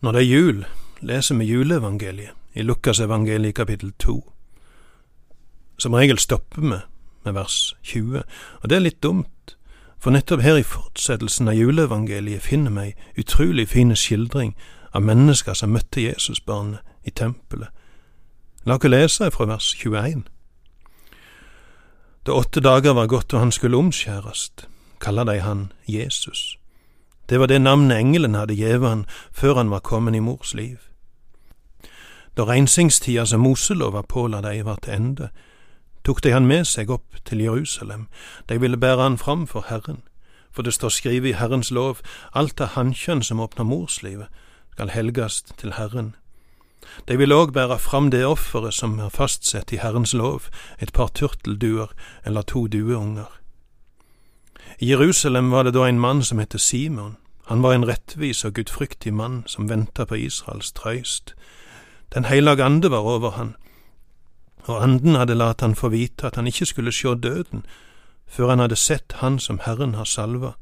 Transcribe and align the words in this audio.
Når 0.00 0.12
det 0.12 0.20
er 0.20 0.28
jul, 0.28 0.64
leser 1.00 1.34
vi 1.34 1.44
juleevangeliet 1.44 2.30
i 2.54 2.62
Lukasevangeliet 2.62 3.54
kapittel 3.54 3.92
2. 3.98 4.32
Som 5.78 5.92
regel 5.92 6.18
stopper 6.18 6.60
vi 6.60 6.68
med 7.24 7.32
vers 7.32 7.76
20, 7.82 8.22
og 8.62 8.70
det 8.70 8.76
er 8.76 8.84
litt 8.84 9.02
dumt, 9.02 9.56
for 9.98 10.12
nettopp 10.12 10.42
her 10.44 10.60
i 10.60 10.66
fortsettelsen 10.68 11.48
av 11.48 11.56
juleevangeliet 11.56 12.44
finner 12.44 12.74
vi 12.76 12.84
ei 12.90 13.22
utrolig 13.24 13.68
fin 13.68 13.96
skildring 13.96 14.52
av 14.92 15.02
mennesker 15.02 15.56
som 15.56 15.72
møtte 15.72 16.04
Jesusbarnet 16.04 16.84
i 17.04 17.10
tempelet. 17.10 17.72
La 18.68 18.76
oss 18.76 18.84
lese 18.84 19.30
fra 19.32 19.48
vers 19.48 19.72
21. 19.80 20.26
Da 22.26 22.36
åtte 22.36 22.60
dager 22.60 22.92
var 22.92 23.08
gått 23.08 23.32
og 23.32 23.40
han 23.40 23.52
skulle 23.52 23.80
omskjærast, 23.80 24.68
kaller 25.00 25.24
de 25.24 25.40
han 25.40 25.72
Jesus. 25.88 26.58
Det 27.28 27.40
var 27.40 27.46
det 27.46 27.58
navnet 27.58 27.98
engelen 27.98 28.34
hadde 28.34 28.54
gjeve 28.54 28.88
han 28.88 29.06
før 29.32 29.54
han 29.54 29.70
var 29.70 29.80
kommet 29.80 30.14
i 30.14 30.20
mors 30.20 30.54
liv. 30.54 30.78
Da 32.36 32.44
rensingstida 32.44 33.24
som 33.26 33.40
Moselova 33.40 34.02
påla 34.02 34.40
dei 34.40 34.60
var 34.64 34.76
til 34.82 34.92
ende, 34.92 35.28
tok 36.04 36.22
de 36.22 36.30
han 36.30 36.46
med 36.46 36.66
seg 36.68 36.90
opp 36.90 37.16
til 37.24 37.40
Jerusalem, 37.40 38.06
de 38.48 38.60
ville 38.60 38.76
bære 38.76 39.02
han 39.02 39.18
fram 39.18 39.46
for 39.46 39.64
Herren, 39.68 40.02
for 40.52 40.62
det 40.62 40.74
står 40.74 40.88
skrevet 40.88 41.28
i 41.28 41.38
Herrens 41.38 41.70
lov, 41.70 41.98
alt 42.34 42.60
av 42.60 42.76
hannkjønn 42.76 43.22
som 43.22 43.40
åpner 43.40 43.64
morslivet, 43.64 44.28
skal 44.72 44.92
helgast 44.92 45.54
til 45.58 45.72
Herren. 45.72 46.14
De 47.08 47.16
ville 47.18 47.34
òg 47.34 47.52
bære 47.56 47.78
fram 47.78 48.10
det 48.10 48.26
offeret 48.26 48.74
som 48.74 48.98
er 49.00 49.08
fastsett 49.08 49.72
i 49.72 49.80
Herrens 49.82 50.14
lov, 50.14 50.46
et 50.78 50.92
par 50.92 51.08
turtelduer 51.08 51.90
eller 52.24 52.42
to 52.42 52.66
dueunger. 52.66 53.32
I 54.78 54.90
Jerusalem 54.90 55.50
var 55.50 55.62
det 55.62 55.74
da 55.74 55.88
en 55.88 56.00
mann 56.00 56.22
som 56.22 56.38
het 56.38 56.60
Simon. 56.60 57.16
Han 57.46 57.62
var 57.62 57.74
en 57.74 57.86
rettvis 57.86 58.44
og 58.44 58.54
gudfryktig 58.54 59.14
mann 59.14 59.44
som 59.46 59.68
venta 59.70 60.04
på 60.04 60.18
Israels 60.18 60.72
trøyst. 60.72 61.34
Den 62.14 62.24
hellige 62.24 62.64
ande 62.64 62.90
var 62.90 63.06
over 63.06 63.30
han, 63.30 63.54
og 64.66 64.82
anden 64.82 65.14
hadde 65.14 65.34
latt 65.38 65.60
han 65.60 65.74
få 65.78 65.88
vite 65.88 66.26
at 66.26 66.36
han 66.36 66.46
ikke 66.46 66.66
skulle 66.66 66.92
sjå 66.92 67.14
døden 67.14 67.62
før 68.26 68.50
han 68.50 68.58
hadde 68.58 68.76
sett 68.76 69.12
Han 69.22 69.38
som 69.38 69.60
Herren 69.62 69.94
har 69.94 70.04
salva. 70.04 70.56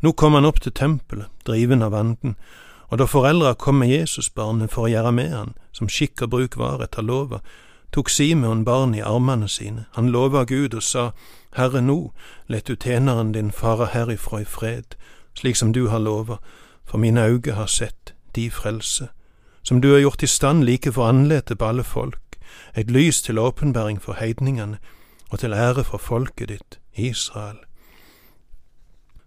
Nå 0.00 0.12
kom 0.12 0.34
han 0.34 0.48
opp 0.48 0.60
til 0.60 0.72
tempelet, 0.72 1.28
driven 1.46 1.82
av 1.82 1.94
anden, 1.94 2.36
og 2.88 2.98
da 2.98 3.04
foreldra 3.04 3.54
kom 3.54 3.78
med 3.78 3.92
Jesusbarnet 3.92 4.72
for 4.72 4.88
å 4.88 4.92
gjøre 4.92 5.12
med 5.12 5.30
han, 5.36 5.52
som 5.72 5.88
skikk 5.88 6.24
og 6.24 6.32
bruk 6.32 6.56
var 6.56 6.82
etter 6.82 7.04
lova, 7.04 7.42
tok 7.92 8.08
Simeon 8.08 8.64
barnet 8.64 9.02
i 9.02 9.04
armene 9.04 9.48
sine, 9.48 9.86
han 9.92 10.08
lova 10.08 10.44
Gud 10.48 10.74
og 10.74 10.82
sa, 10.82 11.10
Herre, 11.52 11.80
nå 11.84 12.12
let 12.48 12.66
du 12.66 12.74
tjeneren 12.76 13.32
din 13.36 13.52
fare 13.52 13.90
herifra 13.92 14.40
i 14.40 14.48
fred, 14.48 14.96
slik 15.38 15.56
som 15.56 15.72
du 15.72 15.88
har 15.88 15.98
lova, 15.98 16.38
for 16.84 16.98
mine 16.98 17.22
auge 17.22 17.52
har 17.52 17.66
sett 17.66 18.14
de 18.34 18.50
frelse, 18.50 19.08
som 19.62 19.80
du 19.80 19.92
har 19.92 20.00
gjort 20.00 20.22
i 20.22 20.26
stand 20.26 20.64
like 20.64 20.92
for 20.92 21.08
andletet 21.08 21.58
på 21.58 21.64
alle 21.64 21.84
folk, 21.84 22.38
et 22.76 22.90
lys 22.90 23.22
til 23.22 23.38
åpenbaring 23.38 24.02
for 24.02 24.12
heidningene 24.12 24.78
og 25.30 25.38
til 25.38 25.52
ære 25.52 25.84
for 25.84 25.98
folket 25.98 26.48
ditt, 26.48 26.78
Israel. 26.94 27.56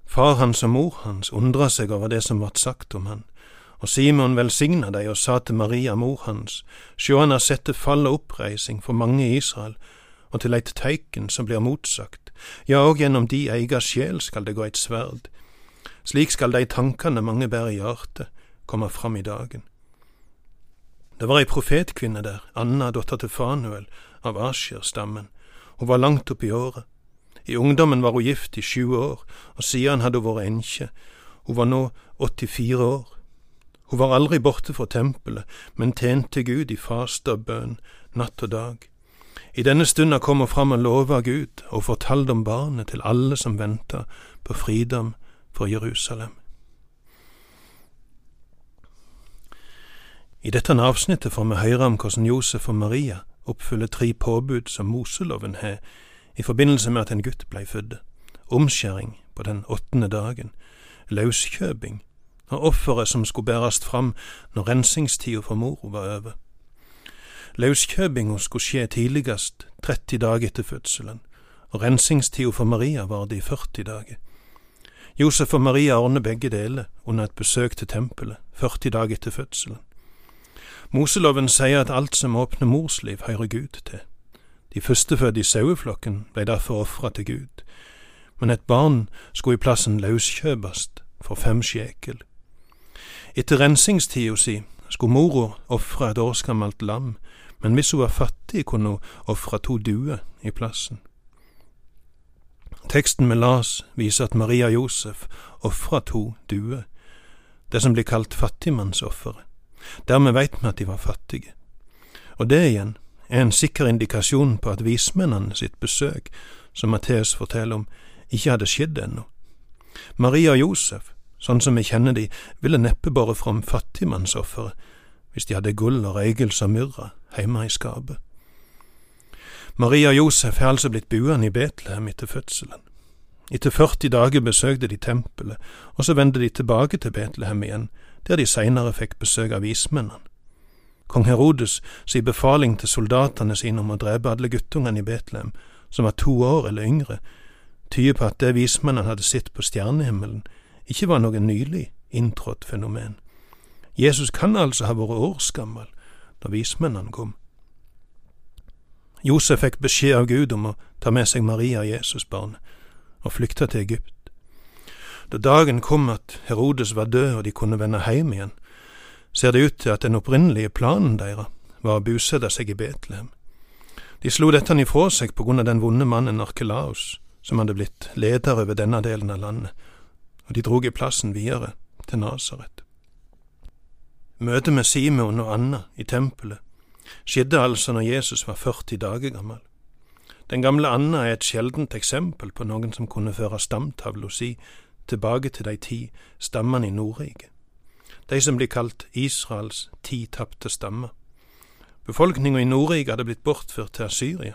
Far 0.05 0.35
hans 0.35 0.63
og 0.63 0.69
mor 0.69 0.99
hans 1.03 1.31
undra 1.33 1.69
seg 1.69 1.91
over 1.91 2.07
det 2.07 2.23
som 2.23 2.41
vart 2.41 2.59
sagt 2.59 2.95
om 2.95 3.05
han, 3.05 3.23
og 3.79 3.89
Simon 3.89 4.35
velsigna 4.37 4.91
dei 4.93 5.07
og 5.09 5.17
sa 5.17 5.39
til 5.39 5.55
Maria, 5.55 5.95
mor 5.95 6.21
hans, 6.25 6.63
sjå 6.97 7.19
han 7.19 7.33
har 7.33 7.43
sett 7.43 7.65
det 7.65 7.75
fall 7.75 8.07
og 8.07 8.21
oppreising 8.21 8.83
for 8.83 8.93
mange 8.93 9.25
i 9.25 9.37
Israel, 9.37 9.75
og 10.31 10.41
til 10.41 10.53
eit 10.53 10.71
teiken 10.75 11.29
som 11.29 11.45
blir 11.45 11.59
motsagt, 11.63 12.31
ja, 12.67 12.79
og 12.79 12.99
gjennom 12.99 13.27
de 13.27 13.47
eiga 13.51 13.79
sjel 13.79 14.21
skal 14.21 14.45
det 14.45 14.55
gå 14.55 14.65
eit 14.65 14.77
sverd. 14.77 15.29
Slik 16.05 16.31
skal 16.31 16.53
dei 16.53 16.67
tankane 16.69 17.21
mange 17.25 17.47
bærer 17.49 17.71
i 17.73 17.79
hjertet, 17.79 18.29
komme 18.69 18.89
fram 18.89 19.15
i 19.17 19.23
dagen. 19.25 19.63
Det 21.19 21.27
var 21.27 21.39
ei 21.41 21.47
profetkvinne 21.49 22.21
der, 22.21 22.43
Anna, 22.55 22.91
datter 22.91 23.17
til 23.17 23.29
Fanuel, 23.29 23.87
av 24.21 24.37
Asjer-stammen. 24.37 25.29
Hun 25.79 25.89
var 25.89 25.97
langt 25.97 26.29
oppi 26.31 26.51
året. 26.51 26.85
I 27.45 27.57
ungdommen 27.57 28.01
var 28.03 28.11
hun 28.11 28.25
gift 28.25 28.57
i 28.57 28.61
sju 28.61 28.93
år, 28.93 29.25
og 29.55 29.63
siden 29.63 30.01
hadde 30.01 30.21
hun 30.21 30.35
vært 30.35 30.49
enkje. 30.49 30.89
Hun 31.47 31.57
var 31.57 31.69
nå 31.71 31.81
84 32.19 32.85
år. 32.85 33.05
Hun 33.89 33.99
var 33.99 34.15
aldri 34.17 34.39
borte 34.39 34.73
fra 34.73 34.85
tempelet, 34.85 35.45
men 35.75 35.93
tjente 35.93 36.43
Gud 36.43 36.71
i 36.71 36.77
faste 36.77 37.33
og 37.33 37.45
bønn, 37.49 37.79
natt 38.13 38.43
og 38.43 38.51
dag. 38.51 38.89
I 39.55 39.63
denne 39.63 39.85
stunda 39.85 40.19
kom 40.19 40.41
hun 40.43 40.51
fram 40.51 40.73
og 40.75 40.85
lova 40.85 41.21
Gud, 41.21 41.65
og 41.69 41.87
fortalte 41.89 42.31
om 42.31 42.43
barnet 42.43 42.93
til 42.93 43.01
alle 43.03 43.37
som 43.37 43.57
venta 43.57 44.05
på 44.43 44.53
fridom 44.53 45.15
for 45.55 45.65
Jerusalem. 45.65 46.35
I 50.43 50.51
dette 50.51 50.73
avsnittet 50.73 51.33
får 51.33 51.43
vi 51.43 51.55
høre 51.55 51.85
om 51.85 51.95
hvordan 51.97 52.25
Josef 52.25 52.69
og 52.69 52.75
Maria 52.75 53.17
oppfyller 53.45 53.87
tre 53.87 54.13
påbud 54.13 54.67
som 54.67 54.85
Moseloven 54.85 55.55
har 55.55 55.77
i 56.37 56.41
forbindelse 56.41 56.91
med 56.91 57.01
at 57.01 57.11
en 57.11 57.23
gutt 57.23 57.45
blei 57.49 57.65
født, 57.65 57.95
omskjæring 58.51 59.17
på 59.35 59.43
den 59.43 59.63
åttende 59.67 60.07
dagen, 60.07 60.51
løskjøping 61.09 62.03
og 62.47 62.61
offeret 62.63 63.07
som 63.07 63.25
skulle 63.25 63.45
bærast 63.45 63.85
fram 63.85 64.15
når 64.55 64.69
rensingstida 64.69 65.39
for 65.39 65.55
mor 65.55 65.79
var 65.83 66.15
over. 66.15 66.31
Løskjøpinga 67.55 68.37
skulle 68.37 68.63
skje 68.63 68.87
tidligst 68.87 69.67
30 69.83 70.17
dager 70.17 70.47
etter 70.47 70.63
fødselen, 70.63 71.21
og 71.69 71.81
rensingstida 71.81 72.49
for 72.49 72.63
Maria 72.63 73.05
varte 73.05 73.37
i 73.37 73.41
40 73.41 73.83
dager. 73.83 74.15
Josef 75.19 75.53
og 75.53 75.61
Maria 75.61 75.93
ordner 75.93 76.21
begge 76.21 76.49
deler 76.49 76.83
under 77.05 77.23
et 77.23 77.31
besøk 77.31 77.77
til 77.77 77.87
tempelet 77.87 78.35
40 78.53 78.89
dager 78.89 79.15
etter 79.15 79.31
fødselen. 79.31 79.77
Moseloven 80.91 81.47
sier 81.49 81.79
at 81.81 81.89
alt 81.89 82.15
som 82.15 82.35
åpner 82.35 82.67
mors 82.67 83.03
liv, 83.03 83.17
hører 83.27 83.47
Gud 83.47 83.79
til. 83.85 83.99
De 84.73 84.81
førstefødte 84.81 85.39
i 85.39 85.43
saueflokken 85.43 86.25
ble 86.33 86.43
derfor 86.45 86.81
ofra 86.81 87.09
til 87.09 87.25
Gud, 87.25 87.63
men 88.41 88.49
et 88.49 88.61
barn 88.67 89.09
skulle 89.33 89.55
i 89.55 89.63
plassen 89.63 89.99
løskjøpes 89.99 90.89
for 91.21 91.35
fem 91.35 91.63
sjekel. 91.63 92.19
Etter 93.35 93.59
rensingstida 93.59 94.35
si 94.35 94.61
skulle 94.89 95.13
mora 95.13 95.55
ofre 95.67 96.11
et 96.11 96.17
årsgammelt 96.17 96.81
lam, 96.81 97.17
men 97.63 97.73
hvis 97.73 97.91
hun 97.91 98.01
var 98.01 98.07
fattig, 98.07 98.65
kunne 98.65 98.89
hun 98.89 98.99
ofre 99.27 99.59
to 99.59 99.77
duer 99.77 100.17
i 100.43 100.51
plassen. 100.51 100.99
Teksten 102.89 103.29
vi 103.29 103.35
las, 103.35 103.85
viser 103.95 104.25
at 104.25 104.35
Maria 104.35 104.69
Josef 104.69 105.27
ofra 105.61 105.99
to 105.99 106.33
duer, 106.49 106.83
det 107.71 107.81
som 107.81 107.93
blir 107.93 108.03
kalt 108.03 108.33
fattigmannsofferet. 108.33 109.41
Dermed 110.07 110.33
veit 110.33 110.61
vi 110.61 110.67
at 110.67 110.77
de 110.77 110.87
var 110.87 110.97
fattige. 110.97 111.53
Og 112.37 112.49
det 112.49 112.61
igjen 112.69 112.97
er 113.29 113.41
en 113.41 113.51
sikker 113.51 113.87
indikasjon 113.87 114.57
på 114.57 114.69
at 114.69 114.85
vismennene 114.85 115.55
sitt 115.55 115.79
besøk, 115.79 116.29
som 116.73 116.89
Matteus 116.89 117.35
forteller 117.35 117.75
om, 117.75 117.87
ikke 118.29 118.51
hadde 118.51 118.69
skjedd 118.69 118.97
ennå. 118.97 119.25
Maria 120.17 120.51
og 120.51 120.59
Josef, 120.59 121.13
sånn 121.39 121.61
som 121.61 121.75
vi 121.75 121.83
kjenner 121.83 122.13
de, 122.13 122.27
ville 122.61 122.77
neppe 122.81 123.11
båret 123.11 123.37
fram 123.37 123.63
fattigmannsofferet 123.63 124.73
hvis 125.35 125.49
de 125.49 125.57
hadde 125.57 125.73
gull 125.75 126.05
og 126.05 126.15
røykelse 126.15 126.63
og 126.63 126.71
myrra 126.71 127.09
hjemme 127.35 127.65
i 127.65 127.69
skapet. 127.69 128.21
Maria 129.77 130.09
og 130.09 130.15
Josef 130.15 130.61
er 130.61 130.67
altså 130.67 130.89
blitt 130.89 131.09
buende 131.09 131.47
i 131.47 131.49
Betlehem 131.49 132.07
etter 132.07 132.27
fødselen. 132.27 132.79
Etter 133.51 133.69
40 133.69 134.09
dager 134.09 134.41
besøkte 134.41 134.87
de 134.87 134.97
tempelet, 134.97 135.57
og 135.95 136.05
så 136.05 136.13
vendte 136.13 136.39
de 136.39 136.49
tilbake 136.49 136.97
til 136.97 137.11
Betlehem 137.11 137.63
igjen, 137.63 137.89
der 138.27 138.35
de 138.35 138.45
seinere 138.45 138.93
fikk 138.93 139.19
besøk 139.19 139.51
av 139.51 139.61
vismennene. 139.61 140.23
Kong 141.07 141.25
Herodes 141.25 141.81
sin 142.05 142.25
befaling 142.25 142.79
til 142.79 142.89
soldatene 142.89 143.55
sine 143.55 143.83
om 143.83 143.91
å 143.91 143.99
drepe 143.99 144.31
alle 144.31 144.49
guttungene 144.49 145.03
i 145.03 145.05
Betlehem, 145.05 145.51
som 145.89 146.05
var 146.05 146.15
to 146.17 146.39
år 146.43 146.67
eller 146.67 146.87
yngre, 146.87 147.19
tyder 147.91 148.13
på 148.13 148.25
at 148.25 148.39
det 148.39 148.55
vismennene 148.55 149.07
hadde 149.07 149.23
sett 149.23 149.53
på 149.53 149.61
stjernehimmelen, 149.61 150.43
ikke 150.87 151.07
var 151.07 151.19
noe 151.19 151.39
nylig 151.39 151.91
inntrådt 152.11 152.65
fenomen. 152.65 153.19
Jesus 153.95 154.31
kan 154.31 154.55
altså 154.55 154.85
ha 154.85 154.95
vært 154.95 155.19
årsgammel 155.19 155.91
da 156.43 156.49
vismennene 156.49 157.11
kom. 157.11 157.35
Josef 159.25 159.63
fikk 159.63 159.79
beskjed 159.81 160.13
av 160.13 160.27
Gud 160.29 160.51
om 160.53 160.67
å 160.69 160.75
ta 161.01 161.09
med 161.09 161.25
seg 161.25 161.41
Maria 161.41 161.81
og 161.81 162.25
barn, 162.29 162.57
og 163.25 163.33
flykte 163.33 163.65
til 163.67 163.81
Egypt. 163.81 164.29
Da 165.31 165.37
dagen 165.37 165.81
kom 165.81 166.09
at 166.13 166.37
Herodes 166.45 166.93
var 166.95 167.09
død 167.09 167.39
og 167.39 167.43
de 167.43 167.51
kunne 167.51 167.79
vende 167.79 168.03
hjem 168.05 168.33
igjen, 168.33 168.51
ser 169.33 169.51
det 169.51 169.63
ut 169.65 169.77
til 169.81 169.91
at 169.95 170.05
den 170.05 170.15
opprinnelige 170.15 170.69
planen 170.69 171.17
deres 171.17 171.49
var 171.81 171.97
å 171.97 172.05
bosette 172.05 172.49
seg 172.53 172.69
i 172.69 172.77
Betlehem. 172.77 173.31
De 174.21 174.29
slo 174.29 174.51
dette 174.53 174.77
ifra 174.81 175.09
seg 175.09 175.33
på 175.33 175.43
grunn 175.43 175.59
av 175.59 175.65
den 175.65 175.81
vonde 175.81 176.05
mannen 176.05 176.41
Arkelaus, 176.41 177.19
som 177.41 177.59
hadde 177.59 177.73
blitt 177.77 178.09
leder 178.13 178.61
over 178.61 178.77
denne 178.77 179.01
delen 179.01 179.33
av 179.33 179.41
landet, 179.41 179.73
og 180.45 180.53
de 180.53 180.61
drog 180.61 180.85
i 180.85 180.93
plassen 180.93 181.33
videre 181.33 181.73
til 182.05 182.21
Nasaret. 182.21 182.85
Møtet 184.37 184.73
med 184.73 184.85
Simon 184.85 185.41
og 185.41 185.53
Anna 185.53 185.81
i 185.97 186.05
tempelet 186.05 186.64
skjedde 187.25 187.59
altså 187.59 187.93
når 187.93 188.01
Jesus 188.01 188.47
var 188.47 188.55
40 188.55 188.97
dager 188.97 189.29
gammel. 189.29 189.57
Den 190.49 190.61
gamle 190.61 190.87
Anna 190.87 191.17
er 191.17 191.33
et 191.33 191.43
sjeldent 191.43 191.95
eksempel 191.95 192.51
på 192.51 192.63
noen 192.63 192.93
som 192.93 193.07
kunne 193.07 193.33
føre 193.33 193.59
stamtavla 193.59 194.29
si 194.29 194.57
tilbake 195.07 195.49
til 195.49 195.65
de 195.65 195.77
ti 195.77 195.99
stammene 196.39 196.87
i 196.87 196.91
Nordriket. 196.91 197.49
de 198.29 198.41
som 198.41 198.57
blir 198.57 198.67
kalt 198.67 199.07
Israels 199.13 199.89
ti 200.03 200.25
tapte 200.25 200.69
stammer. 200.69 201.09
Befolkninga 202.05 202.59
i 202.59 202.63
Nordriket 202.63 203.11
hadde 203.11 203.25
blitt 203.25 203.43
bortført 203.43 203.93
til 203.93 204.09
Syria 204.09 204.53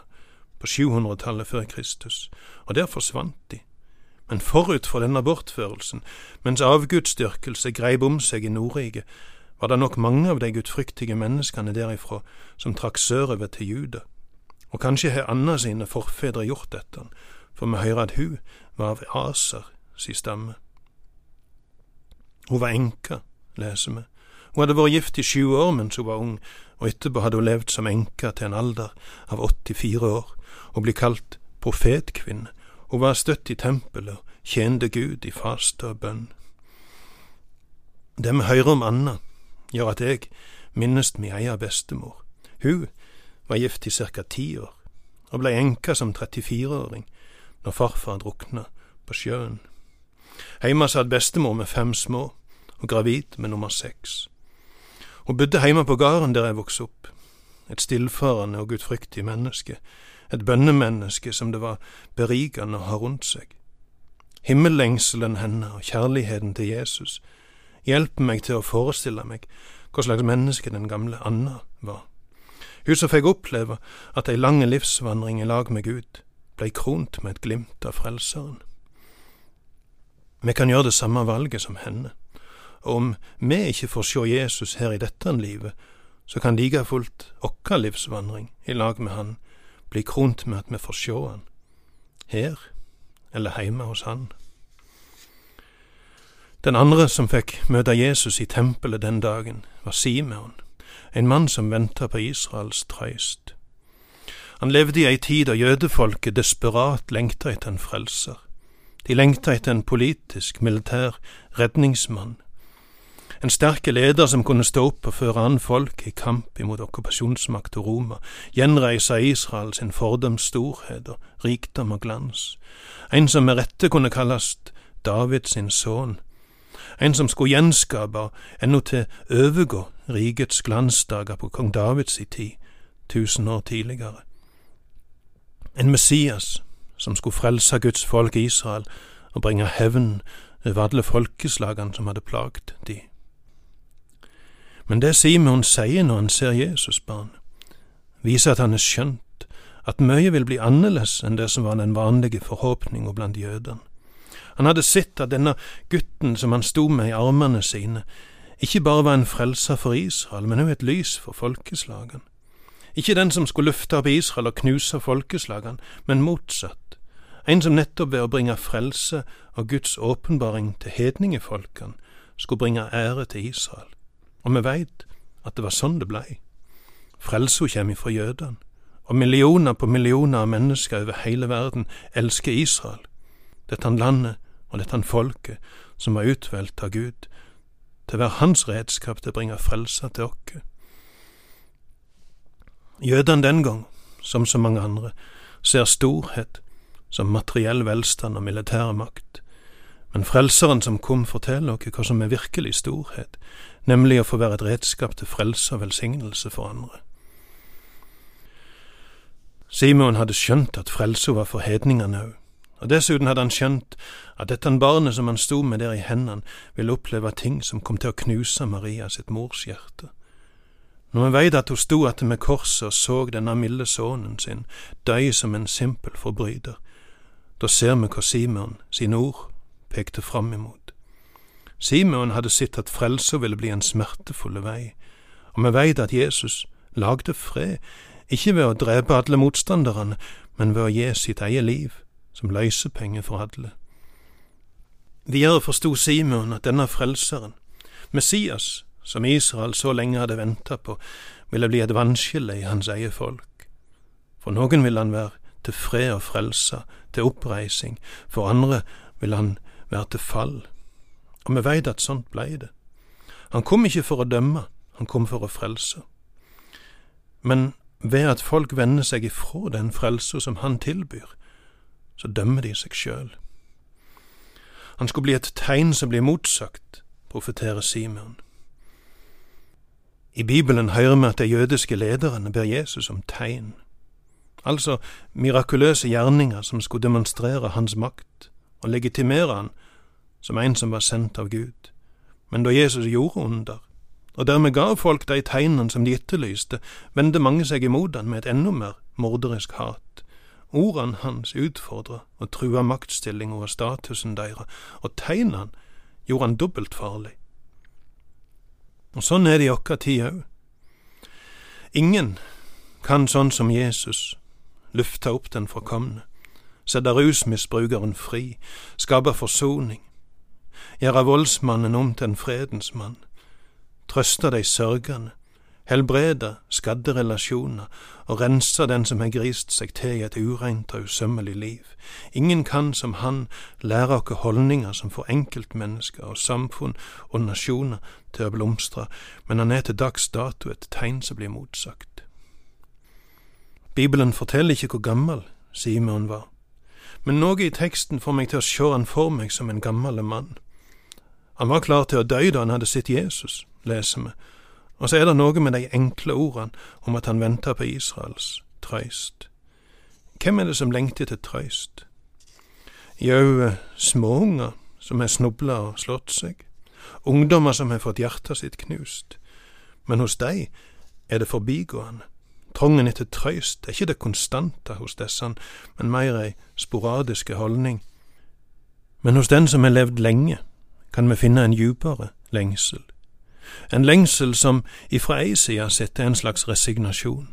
på 0.59 0.67
700-tallet 0.67 1.47
før 1.47 1.65
Kristus, 1.65 2.31
og 2.67 2.75
der 2.75 2.87
forsvant 2.87 3.35
de. 3.51 3.59
Men 4.31 4.41
forut 4.41 4.87
for 4.87 5.01
denne 5.01 5.23
bortførelsen, 5.23 6.03
mens 6.45 6.61
avgudsdyrkelse 6.61 7.73
greip 7.73 8.03
om 8.03 8.21
seg 8.21 8.45
i 8.45 8.49
Nordrike, 8.49 9.03
var 9.61 9.69
det 9.69 9.79
nok 9.79 9.97
mange 9.97 10.31
av 10.31 10.41
de 10.41 10.53
gudfryktige 10.53 11.15
menneskene 11.15 11.75
derifra 11.75 12.21
som 12.57 12.75
trakk 12.75 12.99
sørover 12.99 13.47
til 13.47 13.69
Juda. 13.69 14.01
Og 14.71 14.81
kanskje 14.81 15.11
har 15.11 15.29
Anna 15.31 15.57
sine 15.59 15.87
forfedre 15.87 16.47
gjort 16.47 16.73
dette, 16.73 17.09
for 17.55 17.67
vi 17.67 17.77
hører 17.77 18.03
at 18.03 18.17
hun 18.17 18.39
var 18.77 18.97
av 18.97 19.03
Aser 19.29 19.67
si 19.97 20.15
stamme. 20.15 20.55
Hun 22.49 22.61
var 22.61 22.69
enke, 22.69 23.21
leser 23.57 23.93
vi. 23.93 24.03
Hun 24.55 24.63
hadde 24.63 24.77
vært 24.77 24.95
gift 24.95 25.19
i 25.19 25.23
sju 25.23 25.53
år 25.55 25.71
mens 25.77 25.97
hun 25.97 26.07
var 26.07 26.23
ung, 26.23 26.39
og 26.81 26.89
etterpå 26.89 27.21
hadde 27.21 27.39
hun 27.39 27.47
levd 27.47 27.71
som 27.71 27.87
enke 27.87 28.33
til 28.33 28.49
en 28.49 28.57
alder 28.57 28.95
av 29.29 29.43
84 29.45 30.01
år, 30.09 30.35
og 30.75 30.83
blir 30.83 30.97
kalt 30.97 31.39
profetkvinne. 31.61 32.49
Hun 32.91 33.01
var 33.01 33.15
støtt 33.15 33.51
i 33.51 33.55
tempelet 33.55 34.17
og 34.17 34.25
tjente 34.43 34.89
Gud 34.89 35.27
i 35.29 35.31
faste 35.31 35.93
og 35.93 36.01
bønn. 36.01 36.31
Det 38.19 38.33
vi 38.35 38.49
hører 38.49 38.73
om 38.73 38.83
Anna, 38.83 39.19
gjør 39.73 39.91
at 39.91 40.01
jeg 40.01 40.29
minnes 40.75 41.19
mi 41.19 41.31
egen 41.31 41.59
bestemor. 41.59 42.23
Hun 42.63 42.89
var 43.49 43.57
gift 43.57 43.87
i 43.87 43.91
ca. 43.91 44.23
ti 44.23 44.59
år, 44.59 44.75
og 45.31 45.41
blei 45.41 45.55
enke 45.59 45.95
som 45.95 46.15
34-åring 46.15 47.07
når 47.65 47.73
farfar 47.73 48.19
drukna 48.19 48.65
på 49.07 49.15
sjøen. 49.15 49.61
Heime 50.63 50.89
satt 50.89 51.11
bestemor 51.11 51.53
med 51.53 51.67
fem 51.67 51.95
små, 51.95 52.33
og 52.79 52.89
gravid 52.89 53.37
med 53.39 53.51
nummer 53.51 53.69
seks. 53.69 54.29
Hun 55.27 55.37
bodde 55.37 55.61
heime 55.61 55.85
på 55.85 55.97
gården 55.97 56.35
der 56.35 56.47
jeg 56.47 56.57
vokste 56.57 56.83
opp, 56.83 57.09
et 57.71 57.81
stillfarende 57.81 58.59
og 58.59 58.69
gudfryktig 58.69 59.25
menneske, 59.25 59.77
et 60.33 60.45
bønnemenneske 60.45 61.33
som 61.33 61.53
det 61.53 61.61
var 61.61 61.79
berikende 62.17 62.79
å 62.79 62.87
ha 62.89 62.97
rundt 62.97 63.25
seg. 63.25 63.57
Himmellengselen 64.43 65.37
henne 65.37 65.73
og 65.75 65.83
kjærligheten 65.83 66.55
til 66.55 66.67
Jesus 66.67 67.21
hjelper 67.87 68.25
meg 68.25 68.43
til 68.47 68.61
å 68.61 68.67
forestille 68.67 69.25
meg 69.25 69.47
hva 69.91 70.05
slags 70.07 70.27
menneske 70.27 70.71
den 70.71 70.89
gamle 70.89 71.19
Anna 71.27 71.61
var. 71.81 72.07
Hun 72.87 72.97
som 72.97 73.11
fikk 73.13 73.27
oppleve 73.29 73.77
at 74.17 74.29
ei 74.29 74.39
lang 74.39 74.63
livsvandring 74.65 75.41
i 75.41 75.49
lag 75.49 75.71
med 75.71 75.85
Gud 75.85 76.23
blei 76.57 76.71
kront 76.71 77.23
med 77.23 77.37
et 77.37 77.45
glimt 77.45 77.87
av 77.87 77.97
Frelseren. 77.99 78.61
Vi 80.43 80.53
kan 80.57 80.69
gjøre 80.73 80.89
det 80.89 80.97
samme 80.97 81.27
valget 81.29 81.63
som 81.63 81.77
henne, 81.77 82.13
og 82.81 82.97
om 82.97 83.09
vi 83.41 83.61
ikke 83.69 83.91
får 83.93 84.07
sjå 84.09 84.25
Jesus 84.25 84.75
her 84.81 84.93
i 84.93 85.01
dette 85.01 85.33
livet, 85.37 85.73
så 86.27 86.41
kan 86.41 86.57
like 86.57 86.85
fullt 86.85 87.33
okka 87.43 87.77
livsvandring 87.77 88.51
i 88.65 88.73
lag 88.73 89.01
med 89.01 89.13
Han 89.13 89.37
bli 89.91 90.03
kront 90.03 90.47
med 90.47 90.59
at 90.59 90.71
vi 90.71 90.79
får 90.79 90.93
sjå 90.93 91.29
Han, 91.29 91.43
her 92.27 92.57
eller 93.35 93.51
heime 93.51 93.85
hos 93.85 94.03
Han. 94.03 94.33
Den 96.65 96.77
andre 96.77 97.09
som 97.09 97.25
fikk 97.29 97.55
møte 97.73 97.95
Jesus 97.97 98.37
i 98.41 98.45
tempelet 98.45 99.01
den 99.01 99.21
dagen, 99.21 99.65
var 99.85 99.93
Simeon, 99.97 100.53
en 101.17 101.29
mann 101.29 101.49
som 101.49 101.71
venta 101.71 102.07
på 102.07 102.19
Israels 102.19 102.85
trøyst. 102.85 103.55
Han 104.61 104.71
levde 104.71 105.01
i 105.01 105.07
ei 105.09 105.17
tid 105.17 105.47
da 105.49 105.57
jødefolket 105.57 106.37
desperat 106.37 107.09
lengta 107.11 107.49
etter 107.55 107.73
en 107.73 107.81
frelser. 107.81 108.37
De 109.09 109.17
lengta 109.17 109.55
etter 109.57 109.73
en 109.73 109.83
politisk, 109.83 110.61
militær 110.61 111.17
redningsmann, 111.59 112.37
en 113.43 113.51
sterke 113.51 113.91
leder 113.91 114.27
som 114.27 114.45
kunne 114.45 114.65
stå 114.65 114.85
opp 114.91 115.07
og 115.09 115.15
føre 115.17 115.41
an 115.41 115.59
folk 115.59 116.03
i 116.07 116.13
kamp 116.13 116.61
imot 116.61 116.81
okkupasjonsmakt 116.85 117.77
og 117.81 117.87
Roma, 117.87 118.19
gjenreise 118.53 119.17
Israel 119.25 119.73
sin 119.73 119.93
fordums 119.97 120.53
storhet 120.53 121.09
og 121.09 121.45
rikdom 121.45 121.97
og 121.97 122.05
glans, 122.05 122.59
en 123.13 123.29
som 123.29 123.49
med 123.49 123.57
rette 123.57 123.89
kunne 123.89 124.13
kalles 124.13 124.59
David 125.05 125.49
sin 125.49 125.71
sønn, 125.71 126.19
en 127.01 127.15
som 127.15 127.29
skulle 127.29 127.51
gjenskape 127.51 128.29
ennå 128.63 128.81
til 128.81 129.07
overgå 129.31 129.85
rikets 130.09 130.63
glansdager 130.63 131.37
på 131.37 131.49
kong 131.49 131.75
Davids 131.75 132.21
i 132.21 132.25
tid, 132.25 132.51
tusen 133.09 133.49
år 133.49 133.61
tidligere. 133.61 134.21
En 135.77 135.91
Messias 135.91 136.63
som 136.97 137.17
skulle 137.17 137.35
frelse 137.35 137.79
Guds 137.79 138.07
folk 138.07 138.37
Israel 138.37 138.85
og 139.33 139.43
bringe 139.43 139.67
hevn 139.67 140.23
over 140.65 140.83
alle 140.83 141.03
folkeslagene 141.03 141.95
som 141.95 142.07
hadde 142.07 142.21
plagt 142.21 142.75
de. 142.87 143.01
Men 144.89 145.03
det 145.03 145.17
Simon 145.17 145.63
sier 145.63 146.03
når 146.03 146.17
han 146.17 146.29
ser 146.29 146.51
Jesus 146.51 147.01
barn, 147.01 147.31
viser 148.23 148.51
at 148.51 148.59
han 148.59 148.73
er 148.73 148.83
skjønt 148.83 149.47
at 149.87 150.01
mye 150.01 150.33
vil 150.33 150.45
bli 150.45 150.59
annerledes 150.59 151.23
enn 151.25 151.39
det 151.39 151.51
som 151.51 151.65
var 151.65 151.79
den 151.81 151.95
vanlige 151.95 152.41
forhåpninga 152.41 153.13
blant 153.13 153.37
jødene. 153.37 153.81
Han 154.61 154.67
hadde 154.67 154.83
sett 154.83 155.21
at 155.25 155.31
denne 155.33 155.55
gutten 155.89 156.35
som 156.37 156.53
han 156.53 156.63
sto 156.63 156.83
med 156.93 157.09
i 157.09 157.15
armene 157.17 157.63
sine, 157.65 158.03
ikke 158.61 158.81
bare 158.85 159.05
var 159.05 159.15
en 159.15 159.27
frelser 159.27 159.77
for 159.81 159.97
Israel, 159.97 160.49
men 160.49 160.61
også 160.61 160.73
et 160.73 160.83
lys 160.83 161.19
for 161.19 161.33
folkeslagene. 161.33 162.21
Ikke 162.95 163.15
den 163.15 163.31
som 163.31 163.47
skulle 163.47 163.71
løfte 163.73 163.97
opp 163.97 164.07
Israel 164.07 164.51
og 164.51 164.55
knuse 164.55 165.01
folkeslagene, 165.01 165.79
men 166.07 166.21
motsatt, 166.23 166.99
en 167.49 167.63
som 167.63 167.73
nettopp 167.73 168.13
ved 168.13 168.21
å 168.21 168.29
bringe 168.29 168.57
frelse 168.61 169.23
og 169.57 169.71
Guds 169.73 169.97
åpenbaring 169.97 170.75
til 170.81 170.93
hedningefolkene 170.93 171.97
skulle 172.37 172.59
bringe 172.59 172.85
ære 172.93 173.25
til 173.25 173.49
Israel. 173.49 173.89
Og 174.45 174.55
vi 174.59 174.65
veit 174.65 175.07
at 175.45 175.57
det 175.57 175.65
var 175.65 175.73
sånn 175.73 175.97
det 176.05 176.11
blei. 176.13 176.37
Frelsa 177.17 177.65
kjem 177.65 177.95
ifra 177.97 178.13
jødene, 178.13 178.61
og 179.09 179.17
millioner 179.17 179.73
på 179.73 179.89
millioner 179.89 180.45
av 180.45 180.53
mennesker 180.53 181.01
over 181.09 181.25
hele 181.25 181.49
verden 181.49 181.89
elsker 182.13 182.53
Israel, 182.53 183.01
dette 183.73 183.97
landet 183.97 184.37
og 184.71 184.79
dette 184.79 184.95
han 184.95 185.05
folket 185.05 185.59
som 186.01 186.17
var 186.17 186.29
utvalgt 186.31 186.83
av 186.83 186.95
Gud 186.95 187.29
til 188.09 188.19
å 188.19 188.23
være 188.25 188.39
hans 188.41 188.67
redskap 188.69 189.21
til 189.21 189.31
å 189.31 189.37
bringe 189.37 189.59
frelse 189.59 190.09
til 190.15 190.31
oss. 190.31 190.63
Jødene 193.01 193.43
den 193.43 193.63
gang, 193.63 193.87
som 194.23 194.47
så 194.47 194.59
mange 194.59 194.81
andre, 194.81 195.13
ser 195.63 195.85
storhet 195.85 196.61
som 197.11 197.31
materiell 197.33 197.85
velstand 197.87 198.37
og 198.37 198.45
militær 198.45 198.93
makt, 198.93 199.43
men 200.13 200.25
Frelseren 200.25 200.83
som 200.83 200.99
kom, 200.99 201.25
forteller 201.27 201.79
oss 201.79 201.95
hva 201.95 202.05
som 202.05 202.23
er 202.23 202.33
virkelig 202.33 202.75
storhet, 202.83 203.39
nemlig 203.87 204.21
å 204.21 204.27
få 204.27 204.41
være 204.43 204.59
et 204.59 204.67
redskap 204.67 205.15
til 205.17 205.31
frelse 205.31 205.75
og 205.75 205.85
velsignelse 205.85 206.51
for 206.51 206.69
andre. 206.71 207.01
Simon 209.71 210.19
hadde 210.19 210.35
skjønt 210.35 210.79
at 210.79 210.91
frelsa 210.91 211.33
var 211.33 211.47
for 211.47 211.63
hedningene 211.63 212.25
òg, 212.25 212.40
og 212.81 212.91
dessuten 212.91 213.27
hadde 213.29 213.45
han 213.45 213.53
skjønt 213.53 213.97
at 214.41 214.49
dette 214.49 214.71
barnet 214.81 215.15
som 215.15 215.29
han 215.29 215.37
sto 215.37 215.63
med 215.63 215.79
der 215.79 215.93
i 215.93 216.05
hendene, 216.05 216.43
ville 216.77 216.93
oppleve 216.93 217.31
ting 217.37 217.61
som 217.65 217.81
kom 217.81 217.97
til 218.01 218.11
å 218.11 218.17
knuse 218.17 218.67
Maria 218.67 219.09
sitt 219.09 219.31
mors 219.31 219.67
hjerte. 219.69 220.09
Når 221.13 221.27
vi 221.27 221.33
veit 221.33 221.55
at 221.55 221.69
hun 221.69 221.77
sto 221.77 222.05
attmed 222.07 222.39
korset 222.39 222.87
og 222.87 222.93
så 222.93 223.25
denne 223.27 223.55
milde 223.55 223.87
sønnen 223.87 224.39
sin 224.39 224.65
dø 225.07 225.33
som 225.33 225.55
en 225.55 225.67
simpel 225.67 226.17
forbryter, 226.17 226.79
da 227.61 227.69
ser 227.69 227.95
vi 227.95 228.09
hva 228.09 228.23
Simon 228.23 228.79
sine 228.91 229.17
ord 229.17 229.51
pekte 229.91 230.23
fram 230.23 230.53
imot. 230.53 230.95
Simon 231.79 232.31
hadde 232.31 232.51
sett 232.51 232.79
at 232.79 232.89
frelsa 232.89 233.37
ville 233.37 233.57
bli 233.57 233.69
en 233.69 233.83
smertefull 233.83 234.63
vei, 234.63 234.95
og 235.53 235.65
vi 235.65 235.73
veit 235.75 235.99
at 235.99 236.13
Jesus 236.13 236.65
lagde 236.97 237.35
fred, 237.35 237.77
ikke 238.31 238.55
ved 238.55 238.65
å 238.65 238.79
drepe 238.79 239.17
alle 239.17 239.37
motstanderne, 239.37 240.17
men 240.57 240.75
ved 240.75 240.83
å 240.83 240.93
gi 240.95 241.11
sitt 241.15 241.43
eget 241.43 241.65
liv 241.65 241.99
som 242.41 242.51
løsepenge 242.51 243.23
for 243.23 243.39
alle. 243.39 243.71
Videre 245.25 245.61
forsto 245.61 245.95
Simon 245.95 246.53
at 246.53 246.65
denne 246.65 246.89
frelseren, 246.89 247.53
Messias, 248.13 248.85
som 249.03 249.25
Israel 249.25 249.75
så 249.75 249.93
lenge 249.93 250.19
hadde 250.19 250.37
venta 250.37 250.77
på, 250.77 250.99
ville 251.51 251.69
bli 251.69 251.81
et 251.81 251.95
vannskille 251.95 252.59
i 252.59 252.65
hans 252.67 252.89
eget 252.89 253.15
folk. 253.15 253.67
For 254.41 254.51
noen 254.51 254.85
ville 254.85 255.01
han 255.01 255.13
være 255.13 255.31
til 255.65 255.75
fred 255.75 256.13
og 256.13 256.23
frelse, 256.23 256.83
til 257.13 257.29
oppreising, 257.29 257.99
for 258.29 258.49
andre 258.49 258.81
ville 259.21 259.37
han 259.37 259.59
være 259.91 260.05
til 260.11 260.21
fall. 260.21 260.67
Og 261.45 261.57
vi 261.57 261.65
veit 261.65 261.87
at 261.87 262.01
sånt 262.01 262.31
blei 262.31 262.57
det. 262.57 262.71
Han 263.51 263.63
kom 263.63 263.85
ikke 263.85 264.03
for 264.03 264.23
å 264.23 264.29
dømme, 264.29 264.65
han 264.97 265.07
kom 265.07 265.27
for 265.27 265.45
å 265.45 265.51
frelse. 265.51 266.01
Men 267.43 267.73
ved 268.01 268.29
at 268.29 268.43
folk 268.43 268.77
vender 268.77 269.05
seg 269.05 269.25
ifra 269.25 269.69
den 269.73 269.93
frelsa 269.93 270.41
som 270.41 270.57
han 270.65 270.79
tilbyr, 270.79 271.29
så 272.21 272.29
dømmer 272.29 272.63
de 272.63 272.75
seg 272.77 272.93
sjøl. 272.95 273.31
Han 275.01 275.09
skulle 275.09 275.31
bli 275.31 275.35
et 275.35 275.53
tegn 275.57 275.95
som 275.97 276.11
blir 276.13 276.21
motsagt, 276.21 277.03
profeterer 277.33 277.81
Simon. 277.81 278.37
I 280.35 280.43
Bibelen 280.43 280.89
hører 280.89 281.17
vi 281.17 281.27
at 281.27 281.39
de 281.39 281.45
jødiske 281.45 281.97
lederne 281.97 282.53
ber 282.53 282.63
Jesus 282.63 283.11
om 283.11 283.23
tegn, 283.29 283.73
altså 284.65 284.99
mirakuløse 285.33 286.09
gjerninger 286.09 286.63
som 286.63 286.81
skulle 286.81 287.03
demonstrere 287.03 287.69
hans 287.69 287.97
makt 287.97 288.51
og 288.83 288.91
legitimere 288.91 289.55
han 289.55 289.71
som 290.41 290.59
en 290.59 290.75
som 290.75 290.93
var 290.93 291.01
sendt 291.01 291.39
av 291.39 291.49
Gud. 291.49 291.91
Men 292.51 292.63
da 292.63 292.71
Jesus 292.71 293.07
gjorde 293.07 293.41
under, 293.41 293.79
og 294.35 294.47
dermed 294.47 294.73
gav 294.73 294.97
folk 294.97 295.29
de 295.29 295.41
tegnene 295.41 295.91
som 295.91 296.05
de 296.05 296.15
etterlyste, 296.15 296.79
vendte 297.15 297.39
mange 297.39 297.65
seg 297.65 297.85
imot 297.85 298.17
han 298.17 298.29
med 298.29 298.45
et 298.45 298.51
enda 298.51 298.71
mer 298.71 298.93
morderisk 299.17 299.73
hat. 299.73 300.25
Ordene 300.73 301.17
hans 301.23 301.55
utfordra 301.55 302.21
og 302.39 302.51
trua 302.55 302.83
maktstillinga 302.83 303.55
og 303.55 303.69
statusen 303.69 304.37
deira, 304.37 304.67
og 305.03 305.17
tegnene 305.17 305.71
gjorde 306.29 306.45
han 306.45 306.57
dobbelt 306.57 306.95
farlig. 306.95 307.35
Og 309.17 309.27
sånn 309.27 309.47
er 309.51 309.59
det 309.59 309.67
i 309.67 309.73
vår 309.73 309.97
tid 309.99 310.21
òg. 310.29 310.43
Ingen 311.99 312.37
kan 313.03 313.27
sånn 313.27 313.51
som 313.51 313.71
Jesus 313.75 314.37
lufte 314.95 315.33
opp 315.35 315.51
den 315.51 315.67
forkomne, 315.67 316.23
sette 316.87 317.11
rusmisbrukeren 317.15 318.15
fri, 318.15 318.59
skape 318.97 319.35
forsoning, 319.35 320.03
gjøre 321.03 321.25
voldsmannen 321.27 321.99
om 321.99 322.15
til 322.15 322.31
en 322.31 322.39
fredens 322.39 322.95
mann, 322.95 323.17
trøste 324.07 324.51
de 324.55 324.63
sørgende, 324.65 325.35
helbrede 325.91 326.55
skadde 326.69 327.15
relasjoner 327.15 327.85
og 328.27 328.41
rense 328.41 328.87
den 328.87 329.05
som 329.05 329.21
har 329.21 329.33
grist 329.35 329.73
seg 329.75 329.95
til 329.99 330.21
i 330.21 330.23
et 330.23 330.37
ureint 330.37 330.95
og 330.95 331.09
usømmelig 331.09 331.57
liv. 331.57 331.85
Ingen 332.33 332.65
kan 332.65 332.95
som 332.95 333.15
han 333.15 333.49
lære 333.83 334.21
oss 334.21 334.43
holdninger 334.43 334.93
som 334.93 335.11
får 335.11 335.31
enkeltmennesker 335.31 336.25
og 336.25 336.39
samfunn 336.39 336.95
og 337.29 337.41
nasjoner 337.41 337.99
til 338.33 338.47
å 338.47 338.55
blomstre, 338.55 339.07
men 339.49 339.59
han 339.59 339.73
er 339.73 339.81
til 339.81 339.99
dags 339.99 340.29
dato 340.29 340.71
et 340.71 340.87
tegn 340.91 341.23
som 341.23 341.37
blir 341.37 341.51
motsagt. 341.51 342.23
Bibelen 343.95 344.33
forteller 344.33 344.79
ikke 344.79 344.95
hvor 344.95 345.03
gammel 345.03 345.43
Simeon 345.73 346.29
var, 346.29 346.47
men 347.25 347.41
noe 347.41 347.59
i 347.67 347.71
teksten 347.71 348.21
får 348.21 348.33
meg 348.33 348.49
til 348.49 348.63
å 348.63 348.65
se 348.65 348.93
han 348.93 349.07
for 349.07 349.31
meg 349.31 349.51
som 349.53 349.71
en 349.71 349.81
gammel 349.81 350.23
mann. 350.23 350.55
Han 351.59 351.69
var 351.69 351.83
klar 351.85 352.05
til 352.05 352.23
å 352.23 352.23
dø 352.23 352.51
da 352.51 352.63
han 352.63 352.71
hadde 352.71 352.87
sett 352.87 353.11
Jesus, 353.11 353.67
leser 353.85 354.23
vi, 354.23 354.31
og 355.01 355.09
så 355.09 355.17
er 355.17 355.25
det 355.25 355.37
noe 355.37 355.61
med 355.61 355.73
de 355.73 355.89
enkle 355.97 356.35
ordene 356.37 356.77
om 357.09 357.17
at 357.17 357.27
han 357.27 357.41
venter 357.41 357.73
på 357.73 357.89
Israels 357.89 358.61
trøyst. 358.85 359.49
Hvem 360.43 360.59
er 360.59 360.65
det 360.65 360.77
som 360.77 360.91
lengter 360.91 361.25
til 361.25 361.39
trøyst? 361.39 362.07
Eh, 363.21 363.73
småunger 363.97 364.71
som 364.99 365.21
har 365.21 365.27
snubla 365.27 365.73
og 365.73 365.99
slått 365.99 366.31
seg, 366.31 366.55
ungdommer 367.25 367.73
som 367.73 367.91
har 367.91 367.99
fått 367.99 368.21
hjertet 368.21 368.61
sitt 368.61 368.77
knust, 368.77 369.39
men 370.07 370.21
hos 370.21 370.37
dei 370.37 370.69
er 371.29 371.39
det 371.39 371.49
forbigående. 371.49 372.25
Trongen 372.75 373.09
etter 373.09 373.25
trøyst 373.25 373.89
er 373.89 373.97
ikke 373.97 374.13
det 374.13 374.19
konstante 374.19 374.95
hos 375.01 375.17
disse, 375.17 375.49
men 375.99 376.11
mer 376.11 376.37
ei 376.37 376.55
sporadiske 376.77 377.55
holdning. 377.55 378.03
Men 379.23 379.37
hos 379.37 379.49
den 379.49 379.69
som 379.69 379.85
har 379.85 379.91
levd 379.91 380.21
lenge, 380.21 380.59
kan 381.13 381.31
vi 381.31 381.37
finne 381.37 381.65
en 381.65 381.75
djupere 381.75 382.29
lengsel 382.51 383.03
en 383.93 384.05
lengsel 384.05 384.55
som 384.55 384.85
ifra 385.11 385.41
ei 385.43 385.57
side 385.57 385.91
setter 385.91 386.27
en 386.27 386.35
slags 386.35 386.69
resignasjon. 386.69 387.49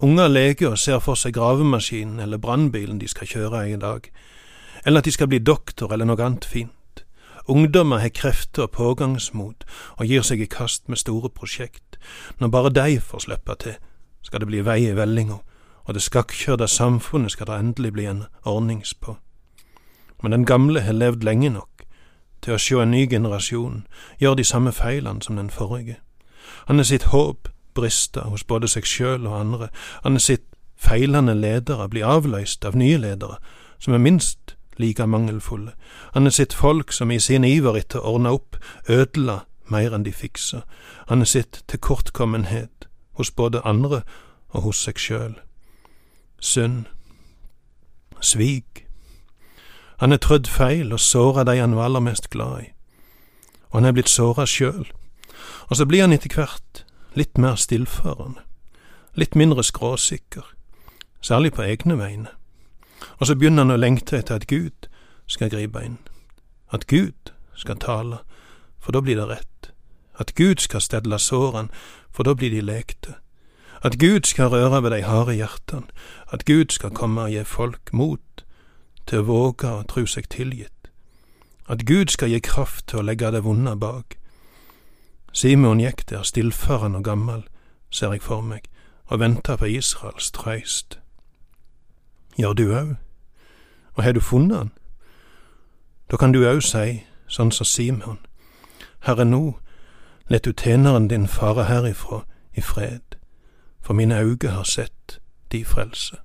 Unger 0.00 0.28
leker 0.28 0.74
og 0.74 0.78
ser 0.78 0.98
for 1.00 1.14
seg 1.14 1.34
gravemaskinen 1.34 2.20
eller 2.20 2.38
brannbilen 2.38 2.98
de 2.98 3.08
skal 3.08 3.26
kjøre 3.30 3.68
i 3.70 3.76
dag, 3.76 4.10
eller 4.84 4.98
at 4.98 5.04
de 5.04 5.12
skal 5.12 5.28
bli 5.28 5.38
doktor 5.38 5.92
eller 5.92 6.04
noe 6.04 6.22
annet 6.24 6.44
fint. 6.44 7.04
Ungdommer 7.48 7.98
har 8.00 8.08
krefter 8.08 8.62
og 8.62 8.70
pågangsmot 8.70 9.64
og 9.96 10.06
gir 10.06 10.22
seg 10.24 10.40
i 10.40 10.48
kast 10.48 10.88
med 10.88 10.96
store 10.96 11.28
prosjekt. 11.28 11.98
Når 12.40 12.48
bare 12.48 12.72
de 12.72 13.00
får 13.00 13.26
slippe 13.26 13.56
til, 13.60 13.76
skal 14.22 14.40
det 14.40 14.48
bli 14.48 14.62
vei 14.64 14.80
i 14.88 14.96
vellinga, 14.96 15.38
og 15.84 15.94
det 15.94 16.02
skakkjørte 16.02 16.68
samfunnet 16.68 17.32
skal 17.32 17.50
det 17.50 17.58
endelig 17.60 17.92
bli 17.92 18.06
en 18.08 18.24
ordnings 18.44 18.94
på. 18.94 19.18
Men 20.22 20.32
den 20.32 20.44
gamle 20.44 20.80
har 20.80 20.96
levd 20.96 21.24
lenge 21.24 21.50
nok 21.50 21.73
til 22.44 22.54
å 22.54 22.60
sjå 22.60 22.82
en 22.82 22.92
ny 22.92 23.06
generasjon 23.08 23.84
gjør 24.20 24.36
de 24.38 24.44
samme 24.44 24.72
feilene 24.72 25.24
som 25.24 25.36
den 25.40 25.50
forrige. 25.50 25.96
Han 26.68 26.80
er 26.80 26.88
sitt 26.88 27.08
håp 27.12 27.48
brista 27.74 28.28
hos 28.30 28.44
både 28.44 28.68
seg 28.70 28.86
sjøl 28.86 29.26
og 29.26 29.38
andre, 29.40 29.68
han 30.04 30.18
er 30.18 30.22
sitt 30.22 30.44
feilende 30.76 31.34
ledere 31.34 31.88
blir 31.88 32.06
avløst 32.06 32.64
av 32.64 32.76
nye 32.76 32.98
ledere, 33.00 33.38
som 33.78 33.94
er 33.94 34.02
minst 34.02 34.54
like 34.78 35.06
mangelfulle, 35.06 35.72
han 36.14 36.26
er 36.26 36.34
sitt 36.34 36.54
folk 36.54 36.92
som 36.92 37.10
i 37.10 37.18
sin 37.18 37.44
iver 37.44 37.78
etter 37.78 38.02
å 38.02 38.16
ordne 38.16 38.34
opp 38.36 38.58
ødela 38.88 39.44
mer 39.70 39.94
enn 39.96 40.04
de 40.04 40.12
fiksa, 40.12 40.64
han 41.08 41.24
er 41.24 41.30
sitt 41.30 41.62
tilkortkommenhet 41.70 42.88
hos 43.18 43.30
både 43.30 43.62
andre 43.64 44.02
og 44.54 44.68
hos 44.68 44.82
seg 44.84 45.00
sjøl. 45.00 45.34
Synd, 46.38 46.84
svik, 48.20 48.83
han 50.00 50.12
er 50.12 50.16
trødd 50.16 50.48
feil 50.50 50.92
og 50.92 51.00
såra 51.00 51.44
de 51.44 51.58
han 51.58 51.76
var 51.76 51.84
aller 51.84 52.00
mest 52.00 52.30
glad 52.30 52.62
i. 52.62 52.68
Og 53.70 53.80
han 53.80 53.84
er 53.84 53.92
blitt 53.92 54.10
såra 54.10 54.46
sjøl. 54.46 54.86
Og 55.70 55.76
så 55.76 55.86
blir 55.86 56.04
han 56.04 56.12
etter 56.12 56.34
hvert 56.34 56.84
litt 57.14 57.38
mer 57.38 57.54
stillførende, 57.54 58.42
litt 59.14 59.34
mindre 59.38 59.62
skråsikker, 59.62 60.44
særlig 61.22 61.54
på 61.54 61.62
egne 61.62 61.98
vegne. 61.98 62.32
Og 63.18 63.26
så 63.26 63.36
begynner 63.38 63.64
han 63.64 63.74
å 63.74 63.80
lengte 63.80 64.18
etter 64.18 64.40
at 64.40 64.48
Gud 64.50 64.88
skal 65.30 65.50
gripe 65.50 65.82
inn, 65.84 65.98
at 66.74 66.86
Gud 66.90 67.32
skal 67.54 67.78
tale, 67.78 68.20
for 68.80 68.92
da 68.92 69.00
blir 69.00 69.20
det 69.20 69.28
rett, 69.30 69.70
at 70.18 70.34
Gud 70.34 70.60
skal 70.62 70.82
stedle 70.82 71.18
sårene, 71.18 71.70
for 72.10 72.26
da 72.26 72.34
blir 72.34 72.50
de 72.50 72.62
lekte, 72.62 73.16
at 73.84 73.98
Gud 74.00 74.26
skal 74.26 74.50
røre 74.50 74.82
ved 74.82 74.90
de 74.90 75.02
harde 75.04 75.34
hjertene, 75.38 75.86
at 76.32 76.44
Gud 76.44 76.72
skal 76.74 76.94
komme 76.94 77.26
og 77.26 77.34
gi 77.34 77.44
folk 77.44 77.92
mot 77.92 78.43
til 79.06 79.22
å 79.22 79.28
våge 79.28 79.70
å 79.70 79.86
tro 79.88 80.06
seg 80.06 80.28
tilgitt, 80.32 80.90
at 81.68 81.86
Gud 81.86 82.12
skal 82.12 82.28
gi 82.32 82.40
kraft 82.40 82.86
til 82.88 83.00
å 83.00 83.06
legge 83.06 83.30
det 83.32 83.44
vonde 83.44 83.76
bak. 83.76 84.18
Simon 85.32 85.80
gikk 85.80 86.04
der 86.10 86.22
stillfaren 86.22 86.94
og 86.94 87.04
gammel, 87.04 87.42
ser 87.90 88.12
jeg 88.12 88.22
for 88.22 88.42
meg, 88.42 88.68
og 89.06 89.20
venta 89.20 89.56
på 89.56 89.68
Israels 89.68 90.30
trøyst. 90.30 90.98
Gjør 92.38 92.52
du 92.52 92.64
òg? 92.74 92.94
Og 93.94 94.04
har 94.04 94.12
du 94.12 94.20
funnet 94.20 94.56
han? 94.56 94.72
Da 96.10 96.16
kan 96.16 96.32
du 96.32 96.44
òg 96.46 96.62
si, 96.62 97.04
sånn 97.28 97.52
som 97.52 97.66
Simon, 97.66 98.18
Herre, 99.04 99.24
nå 99.24 99.58
let 100.28 100.44
du 100.44 100.52
tjeneren 100.52 101.08
din 101.08 101.28
fare 101.28 101.64
herifra 101.68 102.24
i 102.56 102.60
fred, 102.60 103.18
for 103.80 103.94
mine 103.94 104.20
øyne 104.20 104.50
har 104.50 104.64
sett 104.64 105.20
di 105.52 105.64
frelse. 105.64 106.23